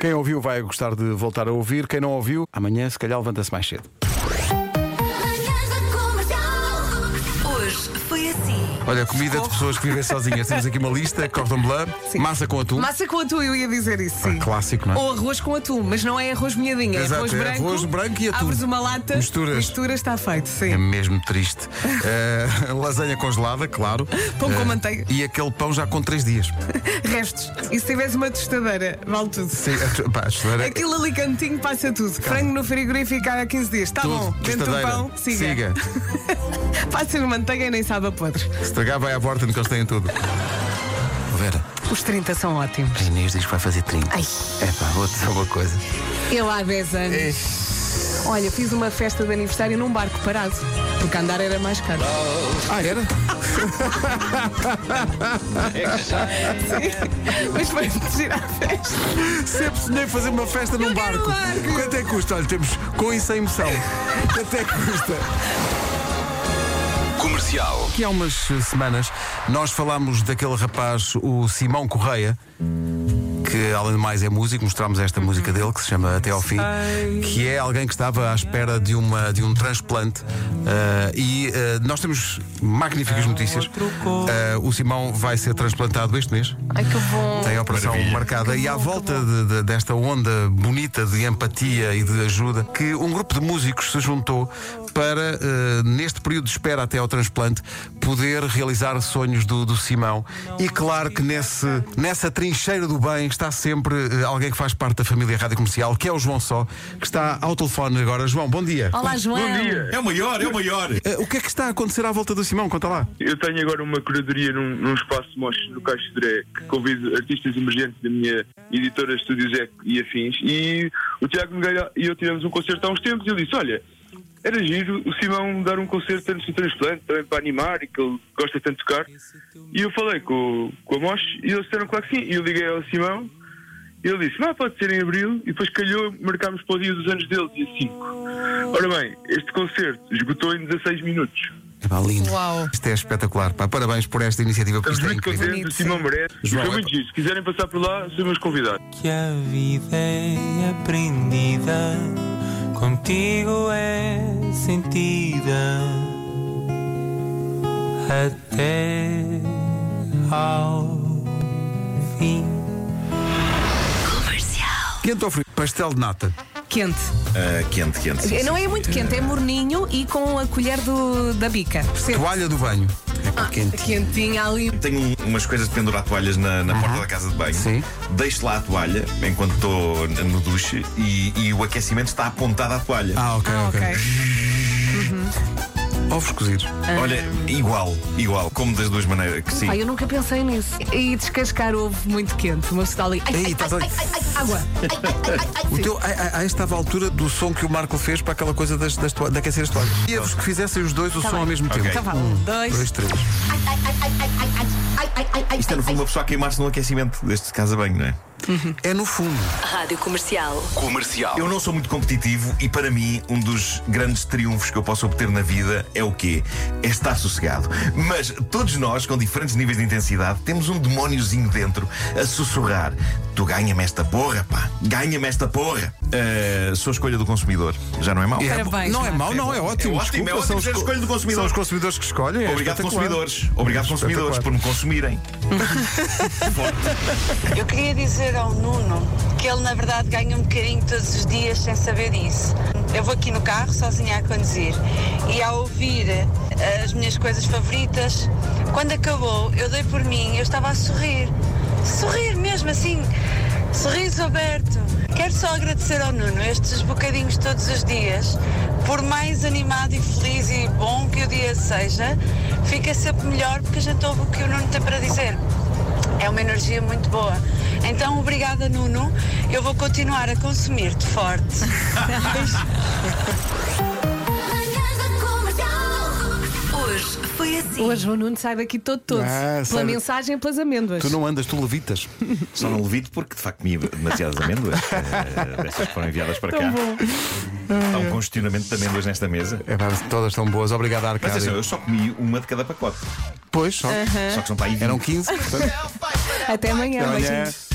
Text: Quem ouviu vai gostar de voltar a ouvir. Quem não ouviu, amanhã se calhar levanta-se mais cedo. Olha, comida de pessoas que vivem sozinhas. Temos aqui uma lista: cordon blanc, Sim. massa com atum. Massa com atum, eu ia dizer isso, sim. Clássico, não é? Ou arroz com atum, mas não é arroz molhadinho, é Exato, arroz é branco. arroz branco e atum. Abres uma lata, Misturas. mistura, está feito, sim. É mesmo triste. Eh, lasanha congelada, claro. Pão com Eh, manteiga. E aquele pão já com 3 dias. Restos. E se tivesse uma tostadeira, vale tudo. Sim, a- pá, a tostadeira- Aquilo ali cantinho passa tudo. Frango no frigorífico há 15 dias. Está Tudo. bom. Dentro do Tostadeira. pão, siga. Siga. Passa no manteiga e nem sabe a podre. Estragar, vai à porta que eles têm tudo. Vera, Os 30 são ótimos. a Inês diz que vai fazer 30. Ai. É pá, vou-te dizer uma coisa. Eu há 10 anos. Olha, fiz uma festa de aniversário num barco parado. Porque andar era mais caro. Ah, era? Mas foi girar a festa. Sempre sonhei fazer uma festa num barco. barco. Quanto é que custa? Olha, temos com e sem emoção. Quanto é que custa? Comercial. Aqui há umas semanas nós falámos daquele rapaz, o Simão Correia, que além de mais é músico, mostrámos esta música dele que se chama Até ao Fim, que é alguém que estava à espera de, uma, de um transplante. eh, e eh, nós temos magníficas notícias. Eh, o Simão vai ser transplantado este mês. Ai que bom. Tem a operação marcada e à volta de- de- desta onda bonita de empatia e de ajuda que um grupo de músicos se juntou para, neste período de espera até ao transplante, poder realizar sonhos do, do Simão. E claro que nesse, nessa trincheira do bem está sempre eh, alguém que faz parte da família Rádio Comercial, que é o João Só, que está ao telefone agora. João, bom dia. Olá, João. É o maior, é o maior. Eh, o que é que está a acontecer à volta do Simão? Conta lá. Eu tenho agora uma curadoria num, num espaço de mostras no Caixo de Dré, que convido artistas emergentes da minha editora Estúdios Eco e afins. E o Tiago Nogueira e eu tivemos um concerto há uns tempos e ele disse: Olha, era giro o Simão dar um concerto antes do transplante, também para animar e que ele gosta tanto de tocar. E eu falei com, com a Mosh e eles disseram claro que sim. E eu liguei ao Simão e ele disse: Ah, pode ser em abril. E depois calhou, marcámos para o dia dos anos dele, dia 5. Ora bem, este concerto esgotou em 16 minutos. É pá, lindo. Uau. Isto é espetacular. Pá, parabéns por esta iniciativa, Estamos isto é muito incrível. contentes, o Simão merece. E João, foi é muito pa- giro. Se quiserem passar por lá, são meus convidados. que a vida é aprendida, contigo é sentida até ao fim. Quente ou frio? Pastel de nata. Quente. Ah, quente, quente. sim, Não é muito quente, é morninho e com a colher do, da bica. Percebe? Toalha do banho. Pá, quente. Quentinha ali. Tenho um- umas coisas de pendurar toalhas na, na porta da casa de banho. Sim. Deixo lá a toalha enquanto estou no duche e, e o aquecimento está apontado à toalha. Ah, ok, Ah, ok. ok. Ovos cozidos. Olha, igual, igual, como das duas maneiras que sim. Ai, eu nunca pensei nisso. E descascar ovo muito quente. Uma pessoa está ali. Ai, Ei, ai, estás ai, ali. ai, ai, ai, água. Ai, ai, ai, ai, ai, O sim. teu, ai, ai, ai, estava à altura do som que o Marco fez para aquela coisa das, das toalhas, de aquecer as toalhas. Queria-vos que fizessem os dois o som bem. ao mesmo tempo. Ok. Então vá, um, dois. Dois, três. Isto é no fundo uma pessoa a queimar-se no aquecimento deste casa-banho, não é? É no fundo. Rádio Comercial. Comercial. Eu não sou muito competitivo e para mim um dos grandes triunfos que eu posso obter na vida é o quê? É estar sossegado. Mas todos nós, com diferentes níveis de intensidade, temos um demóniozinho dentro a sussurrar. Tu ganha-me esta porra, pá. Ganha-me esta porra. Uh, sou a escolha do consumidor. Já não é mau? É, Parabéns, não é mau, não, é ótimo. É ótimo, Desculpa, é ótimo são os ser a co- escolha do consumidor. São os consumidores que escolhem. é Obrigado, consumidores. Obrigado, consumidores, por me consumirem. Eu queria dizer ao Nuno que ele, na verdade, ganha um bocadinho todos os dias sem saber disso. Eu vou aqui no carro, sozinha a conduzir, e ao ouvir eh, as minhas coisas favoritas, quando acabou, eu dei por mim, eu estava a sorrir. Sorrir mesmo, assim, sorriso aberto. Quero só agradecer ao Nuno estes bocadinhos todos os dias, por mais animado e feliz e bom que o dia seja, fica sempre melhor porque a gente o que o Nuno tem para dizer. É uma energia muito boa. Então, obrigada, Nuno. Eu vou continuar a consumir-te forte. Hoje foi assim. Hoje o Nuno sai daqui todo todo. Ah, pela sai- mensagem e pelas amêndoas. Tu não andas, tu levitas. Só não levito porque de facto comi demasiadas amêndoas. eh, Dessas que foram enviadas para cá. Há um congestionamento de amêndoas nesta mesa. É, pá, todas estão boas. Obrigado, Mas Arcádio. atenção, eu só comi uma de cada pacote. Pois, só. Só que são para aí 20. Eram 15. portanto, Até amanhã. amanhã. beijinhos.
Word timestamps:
Quem 0.00 0.14
ouviu 0.14 0.40
vai 0.40 0.62
gostar 0.62 0.94
de 0.94 1.10
voltar 1.10 1.46
a 1.46 1.52
ouvir. 1.52 1.86
Quem 1.86 2.00
não 2.00 2.12
ouviu, 2.12 2.44
amanhã 2.50 2.88
se 2.88 2.98
calhar 2.98 3.18
levanta-se 3.18 3.52
mais 3.52 3.68
cedo. 3.68 3.82
Olha, 8.90 9.06
comida 9.06 9.38
de 9.40 9.48
pessoas 9.48 9.78
que 9.78 9.86
vivem 9.86 10.02
sozinhas. 10.02 10.46
Temos 10.48 10.66
aqui 10.66 10.78
uma 10.78 10.88
lista: 10.90 11.28
cordon 11.28 11.62
blanc, 11.62 11.92
Sim. 12.10 12.18
massa 12.18 12.46
com 12.46 12.60
atum. 12.60 12.80
Massa 12.80 13.06
com 13.06 13.20
atum, 13.20 13.40
eu 13.42 13.54
ia 13.54 13.68
dizer 13.68 14.00
isso, 14.00 14.16
sim. 14.22 14.38
Clássico, 14.38 14.88
não 14.88 14.94
é? 14.94 14.98
Ou 14.98 15.12
arroz 15.12 15.40
com 15.40 15.54
atum, 15.54 15.82
mas 15.82 16.02
não 16.02 16.18
é 16.18 16.32
arroz 16.32 16.54
molhadinho, 16.56 16.98
é 16.98 17.02
Exato, 17.04 17.14
arroz 17.20 17.32
é 17.32 17.38
branco. 17.38 17.66
arroz 17.68 17.84
branco 17.84 18.20
e 18.22 18.28
atum. 18.28 18.38
Abres 18.46 18.62
uma 18.62 18.80
lata, 18.80 19.16
Misturas. 19.16 19.56
mistura, 19.56 19.94
está 19.94 20.16
feito, 20.16 20.48
sim. 20.48 20.72
É 20.72 20.78
mesmo 20.78 21.20
triste. 21.22 21.68
Eh, 22.04 22.46
lasanha 22.74 23.16
congelada, 23.16 23.68
claro. 23.68 24.06
Pão 24.38 24.50
com 24.52 24.60
Eh, 24.60 24.64
manteiga. 24.64 25.04
E 25.08 25.22
aquele 25.22 25.50
pão 25.50 25.72
já 25.72 25.86
com 25.86 26.02
3 26.02 26.24
dias. 26.24 26.48
Restos. 27.04 27.50
E 27.70 27.78
se 27.78 27.86
tivesse 27.86 28.16
uma 28.16 28.30
tostadeira, 28.30 28.98
vale 29.06 29.28
tudo. 29.28 29.48
Sim, 29.50 29.72
a- 29.74 30.10
pá, 30.10 30.20
a 30.20 30.22
tostadeira- 30.24 30.66
Aquilo 30.66 30.94
ali 30.94 31.12
cantinho 31.12 31.58
passa 31.58 31.92
tudo. 31.92 32.12
Frango 32.14 32.52
no 32.52 32.64
frigorífico 32.64 33.28
há 33.28 33.46
15 33.46 33.70
dias. 33.70 33.88
Está 33.90 34.02
Tudo. 34.02 34.18
bom. 34.18 34.30
Dentro 34.42 34.50
do 34.52 34.64
Tostadeira. 34.66 34.90
pão, 34.90 35.10
siga. 35.16 35.38
Siga. 35.38 35.74
Passa 36.90 37.18
no 37.20 37.28
manteiga 37.28 37.66
e 37.66 37.70
nem 37.70 37.82
sabe 37.82 38.06
a 38.08 38.12
podre. 38.12 38.42
Estragar, 38.80 38.98
vai 38.98 39.12
à 39.12 39.20
porta 39.20 39.46
que 39.46 39.52
eles 39.52 39.68
têm 39.68 39.84
tudo. 39.84 40.10
Vera, 41.36 41.62
Os 41.90 42.02
30 42.02 42.34
são 42.34 42.56
ótimos. 42.56 42.98
a 42.98 43.04
Inês 43.04 43.32
diz 43.32 43.44
que 43.44 43.50
vai 43.50 43.60
fazer 43.60 43.82
30. 43.82 44.08
Ai. 44.10 44.24
É 44.62 44.66
pá, 44.72 44.86
vou-te 44.94 45.12
dizer 45.12 45.28
uma 45.28 45.44
coisa. 45.44 45.78
Eu 46.32 46.50
há 46.50 46.62
10 46.62 46.94
anos. 46.94 48.22
Olha, 48.24 48.50
fiz 48.50 48.72
uma 48.72 48.90
festa 48.90 49.22
de 49.26 49.34
aniversário 49.34 49.76
num 49.76 49.92
barco 49.92 50.18
parado. 50.20 50.54
Porque 50.98 51.14
andar 51.14 51.42
era 51.42 51.58
mais 51.58 51.78
caro. 51.82 52.00
Ah, 52.70 52.82
era? 52.82 53.02
Mas 57.52 57.68
foi 57.68 57.90
girar 58.16 58.42
a 58.42 58.48
festa. 58.48 58.96
Sempre 59.46 59.78
sonhei 59.80 60.06
fazer 60.06 60.30
uma 60.30 60.46
festa 60.46 60.78
num 60.78 60.94
barco. 60.94 61.28
barco. 61.28 61.72
Quanto 61.74 61.96
é 61.96 62.02
que 62.02 62.08
custa? 62.08 62.34
Olha, 62.36 62.46
temos 62.46 62.70
com 62.96 63.12
e 63.12 63.20
sem 63.20 63.36
emoção. 63.38 63.68
Quanto 64.32 64.56
é 64.56 64.64
que 64.64 64.72
custa? 64.90 65.14
Comercial. 67.30 67.86
Aqui 67.88 68.02
há 68.02 68.08
umas 68.08 68.34
semanas 68.68 69.12
nós 69.48 69.70
falámos 69.70 70.20
daquele 70.20 70.56
rapaz, 70.56 71.14
o 71.14 71.46
Simão 71.48 71.86
Correia, 71.86 72.36
que 73.50 73.72
além 73.72 73.92
de 73.92 73.98
mais 73.98 74.22
é 74.22 74.28
músico, 74.28 74.64
mostrámos 74.64 74.98
esta 74.98 75.20
música 75.20 75.52
dele 75.52 75.72
que 75.72 75.80
se 75.80 75.88
chama 75.88 76.16
Até 76.16 76.30
ao 76.30 76.40
Fim, 76.40 76.58
que 77.22 77.46
é 77.48 77.58
alguém 77.58 77.86
que 77.86 77.92
estava 77.92 78.30
à 78.30 78.34
espera 78.34 78.78
de, 78.78 78.94
uma, 78.94 79.32
de 79.32 79.42
um 79.42 79.52
transplante. 79.54 80.22
eh, 80.66 81.12
e 81.14 81.50
eh, 81.52 81.78
nós 81.82 82.00
temos 82.00 82.40
magníficas 82.62 83.26
notícias. 83.26 83.68
Eh, 84.28 84.56
o 84.62 84.72
Simão 84.72 85.12
vai 85.12 85.36
ser 85.36 85.54
transplantado 85.54 86.16
este 86.16 86.32
mês. 86.32 86.56
Ai 86.74 86.84
que 86.84 86.98
bom. 87.10 87.40
Tem 87.44 87.56
a 87.56 87.62
operação 87.62 87.98
marcada 88.12 88.56
e 88.56 88.68
à 88.68 88.76
volta 88.76 89.18
de- 89.18 89.44
de- 89.46 89.62
desta 89.62 89.94
onda 89.94 90.30
bonita 90.50 91.04
de 91.06 91.24
empatia 91.24 91.94
e 91.94 92.04
de 92.04 92.20
ajuda 92.22 92.62
que 92.64 92.94
um 92.94 93.10
grupo 93.12 93.34
de 93.34 93.40
músicos 93.40 93.90
se 93.90 94.00
juntou 94.00 94.48
para, 94.94 95.38
neste 95.84 96.20
período 96.20 96.44
de 96.44 96.50
espera 96.50 96.82
até 96.82 96.98
ao 96.98 97.06
transplante, 97.08 97.62
poder 98.00 98.42
realizar 98.44 99.00
sonhos 99.00 99.44
do, 99.44 99.64
do 99.64 99.76
Simão. 99.76 100.24
E 100.58 100.68
claro 100.68 101.10
que 101.10 101.22
nesse, 101.22 101.66
nessa 101.96 102.30
trincheira 102.30 102.86
do 102.86 102.98
bem 102.98 103.26
está 103.40 103.50
sempre 103.50 103.94
eh, 103.94 104.24
alguém 104.24 104.50
que 104.50 104.56
faz 104.56 104.74
parte 104.74 104.98
da 104.98 105.04
família 105.04 105.34
Rádio 105.34 105.56
Comercial, 105.56 105.96
que 105.96 106.06
é 106.06 106.12
o 106.12 106.18
João 106.18 106.38
Só, 106.38 106.66
que 106.98 107.06
está 107.06 107.38
ao 107.40 107.56
telefone 107.56 107.98
agora. 107.98 108.28
João, 108.28 108.50
bom 108.50 108.62
dia. 108.62 108.90
Olá, 108.92 109.16
João. 109.16 109.38
É 109.38 109.98
o 109.98 110.04
maior, 110.04 110.42
é 110.42 110.46
o 110.46 110.52
maior. 110.52 110.90
Eh, 110.92 111.16
o 111.18 111.26
que 111.26 111.38
é 111.38 111.40
que 111.40 111.48
está 111.48 111.66
a 111.66 111.68
acontecer 111.70 112.04
à 112.04 112.12
volta 112.12 112.34
do 112.34 112.44
Simão? 112.44 112.68
Conta 112.68 112.88
lá. 112.88 113.08
Eu 113.18 113.34
tenho 113.38 113.58
agora 113.62 113.82
uma 113.82 113.98
curadoria 114.02 114.52
num, 114.52 114.76
num 114.76 114.92
espaço 114.92 115.30
de 115.30 115.38
mostras 115.38 115.70
no 115.70 115.80
Caixo 115.80 116.04
de 116.14 116.20
Dré, 116.20 116.42
que 116.54 116.64
convido 116.64 117.16
artistas 117.16 117.56
emergentes 117.56 117.96
da 118.02 118.10
minha 118.10 118.44
editora 118.70 119.14
Estúdios 119.14 119.58
Eco 119.58 119.74
e 119.84 120.00
afins. 120.00 120.36
E 120.42 120.92
o 121.22 121.26
Tiago 121.26 121.54
Nogueira 121.54 121.90
e 121.96 122.06
eu 122.06 122.14
tivemos 122.14 122.44
um 122.44 122.50
concerto 122.50 122.86
há 122.86 122.92
uns 122.92 123.00
tempos 123.00 123.26
e 123.26 123.30
ele 123.30 123.44
disse: 123.44 123.56
Olha, 123.56 123.80
era 124.42 124.64
giro 124.64 125.02
o 125.06 125.12
Simão 125.14 125.62
dar 125.62 125.78
um 125.78 125.86
concerto 125.86 126.32
antes 126.32 126.46
do 126.46 126.52
transplante, 126.54 127.02
também 127.06 127.24
para 127.24 127.38
animar 127.38 127.82
e 127.82 127.86
que 127.86 128.00
ele 128.00 128.18
gosta 128.38 128.60
tanto 128.60 128.78
de 128.78 128.84
tocar. 128.84 129.04
E 129.72 129.80
eu 129.82 129.90
falei 129.92 130.20
com, 130.20 130.72
com 130.84 130.96
a 130.96 130.98
Mosh 130.98 131.22
e 131.42 131.50
eles 131.52 131.64
disseram 131.64 131.86
claro 131.86 132.06
que 132.08 132.16
sim. 132.16 132.22
E 132.24 132.34
eu 132.34 132.42
liguei 132.42 132.66
ao 132.66 132.82
Simão 132.84 133.28
e 134.02 134.08
ele 134.08 134.28
disse: 134.28 134.42
Ah, 134.42 134.54
pode 134.54 134.76
ser 134.78 134.92
em 134.92 135.00
abril. 135.02 135.36
E 135.44 135.46
depois 135.52 135.68
calhou, 135.70 136.14
marcámos 136.20 136.62
para 136.62 136.76
o 136.76 136.78
dia 136.78 136.94
dos 136.94 137.06
anos 137.10 137.28
dele, 137.28 137.48
dia 137.54 137.66
5. 137.80 137.94
Ora 138.72 138.88
bem, 138.88 139.16
este 139.28 139.52
concerto 139.52 140.00
esgotou 140.14 140.54
em 140.54 140.64
16 140.66 141.02
minutos. 141.02 141.52
É 141.82 141.88
pá, 141.88 141.98
lindo. 142.00 142.30
Uau. 142.30 142.68
Isto 142.72 142.86
é 142.88 142.92
espetacular. 142.92 143.54
Pá, 143.54 143.66
parabéns 143.66 144.06
por 144.06 144.20
esta 144.22 144.42
iniciativa, 144.42 144.78
Estamos 144.78 144.98
isto 144.98 145.08
é 145.08 145.12
muito 145.14 145.28
incrível. 145.30 145.48
contentes, 145.48 145.74
o 145.74 145.76
Simão 145.82 145.98
merece. 145.98 146.34
E 146.44 146.48
João, 146.48 146.64
foi 146.66 146.70
é 146.70 146.74
muito 146.74 146.84
pa- 146.90 146.94
giro. 146.94 147.06
Se 147.08 147.12
quiserem 147.14 147.42
passar 147.42 147.68
por 147.68 147.80
lá, 147.80 148.08
são 148.16 148.24
meus 148.26 148.38
convidados. 148.38 149.00
que 149.00 149.08
a 149.08 149.32
vida 149.50 149.96
é 149.96 150.70
aprendida, 150.70 151.96
contigo 152.80 153.70
é 153.70 154.18
sentida 154.54 155.80
até 158.08 159.20
ao 160.30 160.98
fim. 162.18 162.42
Quente 165.02 165.24
ou 165.24 165.30
frio? 165.30 165.44
Pastel 165.54 165.90
de 165.90 166.00
nata. 166.00 166.34
Quente. 166.70 166.96
Ah, 167.34 167.62
quente, 167.70 168.00
quente. 168.00 168.26
sim, 168.26 168.42
Não 168.44 168.56
é 168.56 168.66
muito 168.66 168.88
quente, 168.90 169.14
é 169.14 169.20
morninho 169.20 169.86
e 169.90 170.06
com 170.06 170.38
a 170.38 170.46
colher 170.46 170.80
do, 170.80 171.34
da 171.34 171.50
bica. 171.50 171.84
Percebe? 171.84 172.18
Toalha 172.18 172.48
do 172.48 172.56
banho. 172.56 172.88
Pá, 173.44 173.48
quente. 173.48 173.76
Quentinha 173.78 174.44
ali. 174.44 174.70
Tenho 174.72 175.00
um- 175.00 175.14
umas 175.26 175.46
coisas 175.46 175.68
de 175.68 175.74
pendurar 175.74 176.02
toalhas 176.04 176.36
na, 176.36 176.62
na 176.64 176.78
porta 176.80 176.98
da 177.00 177.06
casa 177.06 177.28
de 177.30 177.34
banho. 177.36 177.54
Sim. 177.54 177.82
Deixo 178.10 178.44
lá 178.44 178.56
a 178.56 178.60
toalha 178.60 179.04
enquanto 179.26 179.54
estou 179.54 180.08
no 180.08 180.40
duche 180.40 180.84
e, 180.96 181.32
e 181.36 181.52
o 181.54 181.62
aquecimento 181.62 182.08
está 182.08 182.26
apontado 182.26 182.74
à 182.74 182.78
toalha. 182.80 183.14
Ah, 183.16 183.36
ok, 183.36 183.52
Ah, 183.52 183.68
ok. 183.68 183.80
ok. 183.80 183.96
Ovos 186.10 186.32
cozidos. 186.32 186.66
Olha, 187.00 187.24
igual, 187.46 187.96
igual, 188.18 188.50
como 188.50 188.74
das 188.76 188.90
duas 188.90 189.06
maneiras 189.06 189.44
que 189.44 189.54
sim. 189.54 189.68
Ai, 189.68 189.80
eu 189.82 189.86
nunca 189.86 190.06
pensei 190.06 190.42
nisso. 190.42 190.70
E 190.92 191.14
descascar 191.16 191.74
ovo 191.74 191.96
muito 192.04 192.34
quente. 192.36 192.72
Uma 192.72 192.82
pessoa 192.82 192.84
está 192.84 193.04
ali. 193.04 193.22
Ai, 193.26 193.34
Ei, 193.34 193.44
ai, 193.46 193.52
estás 193.52 193.72
ai, 193.72 193.82
ali. 193.82 193.90
ai, 193.96 194.06
ai, 194.12 194.20
ai, 194.24 194.42
água. 194.42 194.56
Ai, 194.58 194.64
ai, 194.82 194.88
ai, 194.90 195.38
ai, 195.38 195.48
ai, 195.54 195.62
O 195.70 195.76
sim. 195.76 195.82
teu, 195.82 195.98
ai, 196.02 196.12
ai, 196.18 196.30
ai, 196.34 196.46
estava 196.46 196.74
à 196.74 196.78
altura 196.78 197.10
do 197.10 197.30
som 197.30 197.54
que 197.54 197.64
o 197.64 197.70
Marco 197.70 197.96
fez 197.96 198.20
para 198.22 198.32
aquela 198.32 198.52
coisa 198.52 198.76
das, 198.76 198.96
das 198.96 199.12
toalhas, 199.12 199.32
de 199.34 199.38
aquecer 199.38 199.62
as 199.62 199.70
toalhas. 199.70 199.92
Queria-vos 200.04 200.34
que 200.34 200.42
fizessem 200.42 200.82
os 200.82 200.92
dois 200.92 201.14
o 201.14 201.22
som 201.22 201.30
bem. 201.30 201.40
ao 201.40 201.46
mesmo 201.46 201.68
tempo. 201.68 201.80
Ok. 201.86 201.90
Então 201.90 202.02
vá, 202.02 202.14
um, 202.14 202.34
dois. 202.44 202.74
Dois, 202.74 202.90
três. 202.90 203.10
Isto 205.58 205.72
é 205.72 205.76
no 205.76 205.82
fundo 205.82 205.98
uma 206.00 206.06
pessoa 206.06 206.22
a 206.24 206.26
queimar-se 206.26 206.58
no 206.58 206.66
aquecimento 206.66 207.24
deste 207.24 207.52
casa-banho, 207.52 207.96
não 207.96 208.06
é? 208.06 208.14
É 208.82 208.94
no 208.94 209.04
fundo. 209.04 209.38
Rádio 209.62 209.98
Comercial. 209.98 210.62
Comercial. 210.74 211.38
Eu 211.38 211.48
não 211.48 211.60
sou 211.60 211.72
muito 211.72 211.88
competitivo 211.88 212.54
e 212.60 212.68
para 212.68 212.90
mim 212.90 213.22
um 213.28 213.38
dos 213.38 213.82
grandes 213.88 214.24
triunfos 214.24 214.70
que 214.70 214.78
eu 214.78 214.82
posso 214.82 215.06
obter 215.06 215.28
na 215.28 215.42
vida 215.42 215.86
é 215.94 216.02
o 216.02 216.12
quê? 216.12 216.42
É 216.82 216.88
estar 216.88 217.14
sossegado. 217.16 217.68
Mas 217.94 218.32
todos 218.50 218.76
nós, 218.76 219.06
com 219.06 219.16
diferentes 219.16 219.54
níveis 219.54 219.78
de 219.78 219.84
intensidade, 219.84 220.40
temos 220.44 220.68
um 220.68 220.78
demóniozinho 220.78 221.48
dentro 221.48 221.88
a 222.20 222.24
sussurrar. 222.26 222.92
Tu 223.40 223.46
ganha-me 223.46 223.82
esta 223.82 224.04
porra, 224.04 224.46
pá. 224.50 224.68
Ganha-me 224.82 225.26
esta 225.26 225.48
porra. 225.48 225.94
Uh, 226.04 226.76
sou 226.76 226.90
a 226.90 226.92
escolha 226.92 227.16
do 227.16 227.24
consumidor. 227.24 227.74
Já 227.98 228.14
não 228.14 228.22
é 228.22 228.26
mau? 228.26 228.38
É, 228.42 228.48
Parabéns, 228.50 228.92
não 228.92 229.06
é 229.06 229.10
mau, 229.10 229.34
não, 229.34 229.54
é 229.54 229.58
ótimo. 229.58 229.94
É 229.94 229.96
ótimo, 229.96 230.00
Desculpa, 230.02 230.30
é 230.30 230.34
ótimo 230.34 230.46
são 230.46 230.56
os 230.58 230.64
ser 230.64 230.68
a 230.68 230.72
co- 230.74 230.78
escolha 230.80 230.98
do 230.98 231.06
consumidor. 231.06 231.40
São 231.40 231.46
os 231.46 231.52
consumidores 231.52 231.98
que 231.98 232.04
escolhem. 232.04 232.44
é 232.44 232.50
Obrigado, 232.50 232.82
consumidores. 232.82 233.50
Obrigado, 233.56 233.88
consumidores, 233.88 234.38
por 234.40 234.52
me 234.52 234.60
consumirem. 234.60 235.18
Eu 237.56 237.64
queria 237.64 237.94
dizer 237.94 238.36
ao 238.36 238.52
Nuno 238.52 239.08
que 239.38 239.46
ele, 239.46 239.62
na 239.62 239.72
verdade, 239.72 240.10
ganha 240.10 240.36
um 240.36 240.42
bocadinho 240.42 240.84
todos 240.84 241.14
os 241.14 241.24
dias 241.24 241.60
sem 241.60 241.74
saber 241.74 242.10
disso. 242.10 242.54
Eu 242.92 243.02
vou 243.02 243.14
aqui 243.14 243.30
no 243.30 243.40
carro, 243.40 243.72
sozinha 243.72 244.18
a 244.18 244.22
conduzir, 244.22 244.74
e 245.34 245.42
ao 245.42 245.60
ouvir 245.60 246.10
eh, 246.10 246.26
as 246.84 246.92
minhas 246.92 247.16
coisas 247.16 247.46
favoritas, 247.46 248.28
quando 248.74 248.92
acabou, 248.92 249.50
eu 249.54 249.70
dei 249.70 249.82
por 249.84 250.04
mim, 250.04 250.36
eu 250.36 250.42
estava 250.42 250.68
a 250.68 250.74
sorrir. 250.74 251.26
Sorrir 251.82 252.36
mesmo, 252.36 252.68
assim, 252.68 253.02
sorriso 254.20 254.24
aberto. 254.24 254.78
Quero 255.16 255.32
só 255.32 255.48
agradecer 255.54 256.00
ao 256.02 256.12
Nuno 256.12 256.42
estes 256.42 256.82
bocadinhos 256.82 257.38
todos 257.38 257.68
os 257.68 257.84
dias, 257.84 258.38
por 258.86 259.00
mais 259.02 259.44
animado 259.44 259.94
e 259.94 260.00
feliz 260.00 260.50
e 260.50 260.68
bom 260.78 261.08
que 261.08 261.24
o 261.24 261.26
dia 261.26 261.54
seja, 261.54 262.18
fica 262.64 262.92
sempre 262.92 263.26
melhor 263.26 263.60
porque 263.62 263.78
a 263.78 263.82
gente 263.82 264.04
o 264.04 264.26
que 264.26 264.42
o 264.42 264.48
Nuno 264.48 264.66
tem 264.68 264.80
para 264.82 264.98
dizer. 264.98 265.36
É 266.18 266.28
uma 266.28 266.40
energia 266.40 266.82
muito 266.82 267.08
boa. 267.08 267.36
Então, 267.88 268.18
obrigada, 268.18 268.68
Nuno. 268.68 269.12
Eu 269.50 269.62
vou 269.62 269.74
continuar 269.74 270.28
a 270.28 270.36
consumir-te 270.36 271.06
forte. 271.06 271.60
Hoje 277.00 277.18
foi 277.36 277.56
assim. 277.58 277.80
Hoje 277.82 278.10
o 278.10 278.16
Nuno 278.16 278.36
sai 278.36 278.54
daqui 278.56 278.78
todo 278.78 279.00
todo. 279.00 279.22
Ah, 279.22 279.52
pela 279.54 279.64
sai- 279.64 279.84
mensagem 279.84 280.36
e 280.36 280.38
pelas 280.38 280.58
amêndoas. 280.58 281.00
Tu 281.02 281.10
não 281.10 281.26
andas, 281.26 281.46
tu 281.46 281.58
levitas. 281.60 282.08
Só 282.54 282.68
não 282.68 282.82
levito 282.82 283.10
porque 283.10 283.34
de 283.34 283.40
facto 283.42 283.58
comi 283.58 283.78
demasiadas 283.78 284.36
amêndoas. 284.42 284.78
eh, 284.92 285.62
Dessas 285.62 285.88
que 285.88 285.94
foram 285.94 286.08
enviadas 286.08 286.38
para 286.38 286.52
cá. 286.58 286.72
Há 287.94 287.98
um 287.98 288.10
congestionamento 288.10 288.68
de 288.68 288.74
amêndoas 288.74 289.06
nesta 289.06 289.28
mesa. 289.28 289.60
É, 289.66 289.76
pá, 289.76 289.88
todas 290.10 290.32
estão 290.32 290.44
boas. 290.46 290.72
Obrigado, 290.72 291.02
Mas 291.04 291.12
Arcádio. 291.12 291.36
atenção, 291.36 291.54
eu 291.54 291.62
só 291.62 291.78
comi 291.78 292.14
uma 292.18 292.40
de 292.40 292.46
cada 292.46 292.64
pacote. 292.64 292.98
Pois, 293.50 293.74
só. 293.76 293.88
Só 294.34 294.40
que 294.42 294.46
são 294.48 294.56
para 294.56 294.66
aí 294.66 294.72
20. 294.72 294.82
Eram 294.82 294.98
15. 294.98 295.26
portanto, 295.32 295.72
Até 296.48 296.70
amanhã. 296.70 297.04
amanhã. 297.04 297.44
beijinhos. 297.44 297.70